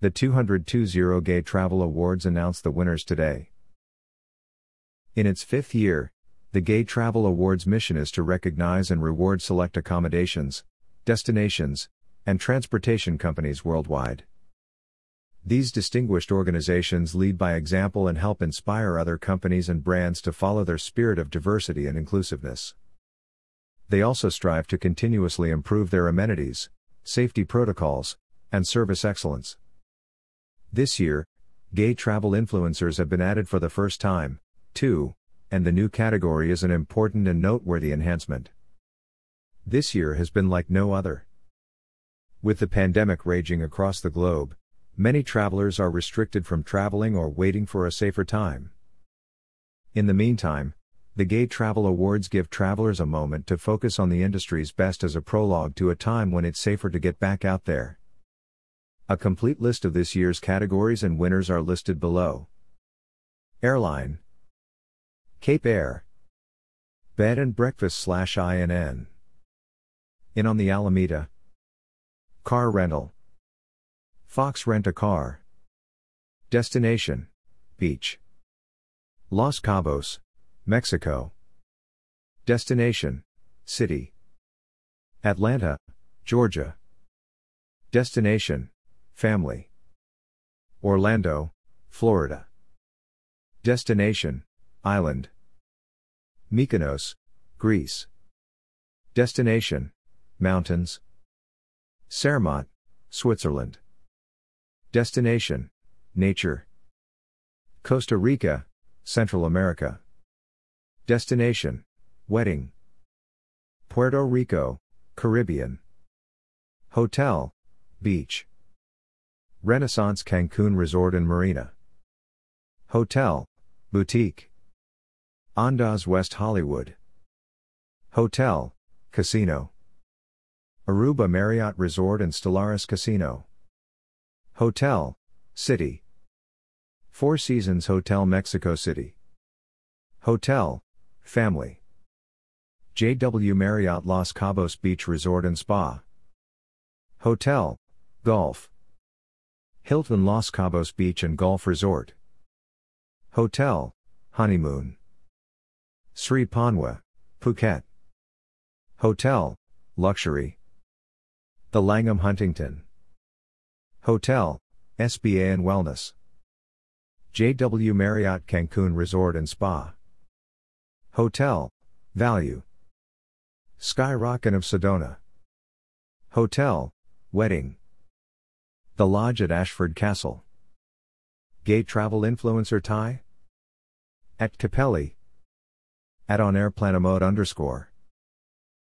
[0.00, 3.48] The 2020 Gay Travel Awards announced the winners today.
[5.14, 6.12] In its fifth year,
[6.52, 10.64] the Gay Travel Awards mission is to recognize and reward select accommodations,
[11.06, 11.88] destinations,
[12.26, 14.24] and transportation companies worldwide.
[15.42, 20.62] These distinguished organizations lead by example and help inspire other companies and brands to follow
[20.62, 22.74] their spirit of diversity and inclusiveness.
[23.88, 26.68] They also strive to continuously improve their amenities,
[27.02, 28.18] safety protocols,
[28.52, 29.56] and service excellence.
[30.76, 31.26] This year,
[31.72, 34.40] gay travel influencers have been added for the first time,
[34.74, 35.14] too,
[35.50, 38.50] and the new category is an important and noteworthy enhancement.
[39.66, 41.24] This year has been like no other.
[42.42, 44.54] With the pandemic raging across the globe,
[44.98, 48.70] many travelers are restricted from traveling or waiting for a safer time.
[49.94, 50.74] In the meantime,
[51.16, 55.16] the Gay Travel Awards give travelers a moment to focus on the industry's best as
[55.16, 57.98] a prologue to a time when it's safer to get back out there.
[59.08, 62.48] A complete list of this year's categories and winners are listed below.
[63.62, 64.18] Airline
[65.40, 66.04] Cape Air
[67.14, 69.06] Bed and Breakfast slash INN
[70.34, 71.28] Inn on the Alameda
[72.42, 73.12] Car Rental
[74.26, 75.40] Fox Rent a Car.
[76.50, 77.28] Destination
[77.78, 78.18] Beach.
[79.30, 80.18] Los Cabos,
[80.66, 81.30] Mexico.
[82.44, 83.22] Destination
[83.64, 84.12] City.
[85.22, 85.78] Atlanta,
[86.24, 86.74] Georgia.
[87.92, 88.70] Destination
[89.16, 89.70] Family.
[90.82, 91.50] Orlando,
[91.88, 92.48] Florida.
[93.62, 94.42] Destination
[94.84, 95.30] Island.
[96.52, 97.14] Mykonos,
[97.56, 98.08] Greece.
[99.14, 99.90] Destination
[100.38, 101.00] Mountains.
[102.12, 102.66] Zermatt,
[103.08, 103.78] Switzerland.
[104.92, 105.70] Destination
[106.14, 106.66] Nature.
[107.82, 108.66] Costa Rica,
[109.02, 110.00] Central America.
[111.06, 111.84] Destination
[112.28, 112.70] Wedding.
[113.88, 114.76] Puerto Rico,
[115.16, 115.78] Caribbean.
[116.90, 117.50] Hotel
[118.02, 118.46] Beach.
[119.62, 121.72] Renaissance Cancun Resort and Marina.
[122.88, 123.46] Hotel
[123.92, 124.50] Boutique.
[125.56, 126.94] Andaz West Hollywood.
[128.12, 128.74] Hotel
[129.12, 129.70] Casino.
[130.86, 133.46] Aruba Marriott Resort and Stellaris Casino.
[134.54, 135.16] Hotel,
[135.54, 136.02] City.
[137.10, 139.16] Four Seasons Hotel Mexico City.
[140.20, 140.80] Hotel,
[141.22, 141.80] Family.
[142.94, 146.02] JW Marriott Los Cabos Beach Resort and Spa.
[147.20, 147.76] Hotel,
[148.22, 148.70] Golf.
[149.86, 152.12] Hilton Los Cabos Beach and Golf Resort.
[153.34, 153.92] Hotel,
[154.32, 154.96] Honeymoon.
[156.12, 157.02] Sri Panwa,
[157.40, 157.84] Phuket.
[158.96, 159.54] Hotel,
[159.96, 160.58] Luxury.
[161.70, 162.82] The Langham Huntington.
[164.02, 164.58] Hotel,
[164.98, 166.14] SBA and Wellness.
[167.32, 169.94] JW Marriott Cancun Resort and Spa.
[171.12, 171.70] Hotel,
[172.16, 172.62] Value.
[173.78, 175.18] Sky Rock Inn of Sedona.
[176.32, 176.90] Hotel,
[177.30, 177.76] Wedding.
[178.96, 180.42] The Lodge at Ashford Castle.
[181.64, 183.20] Gay travel influencer Thai?
[184.40, 185.16] At Capelli.
[186.30, 187.90] At on air planamode underscore.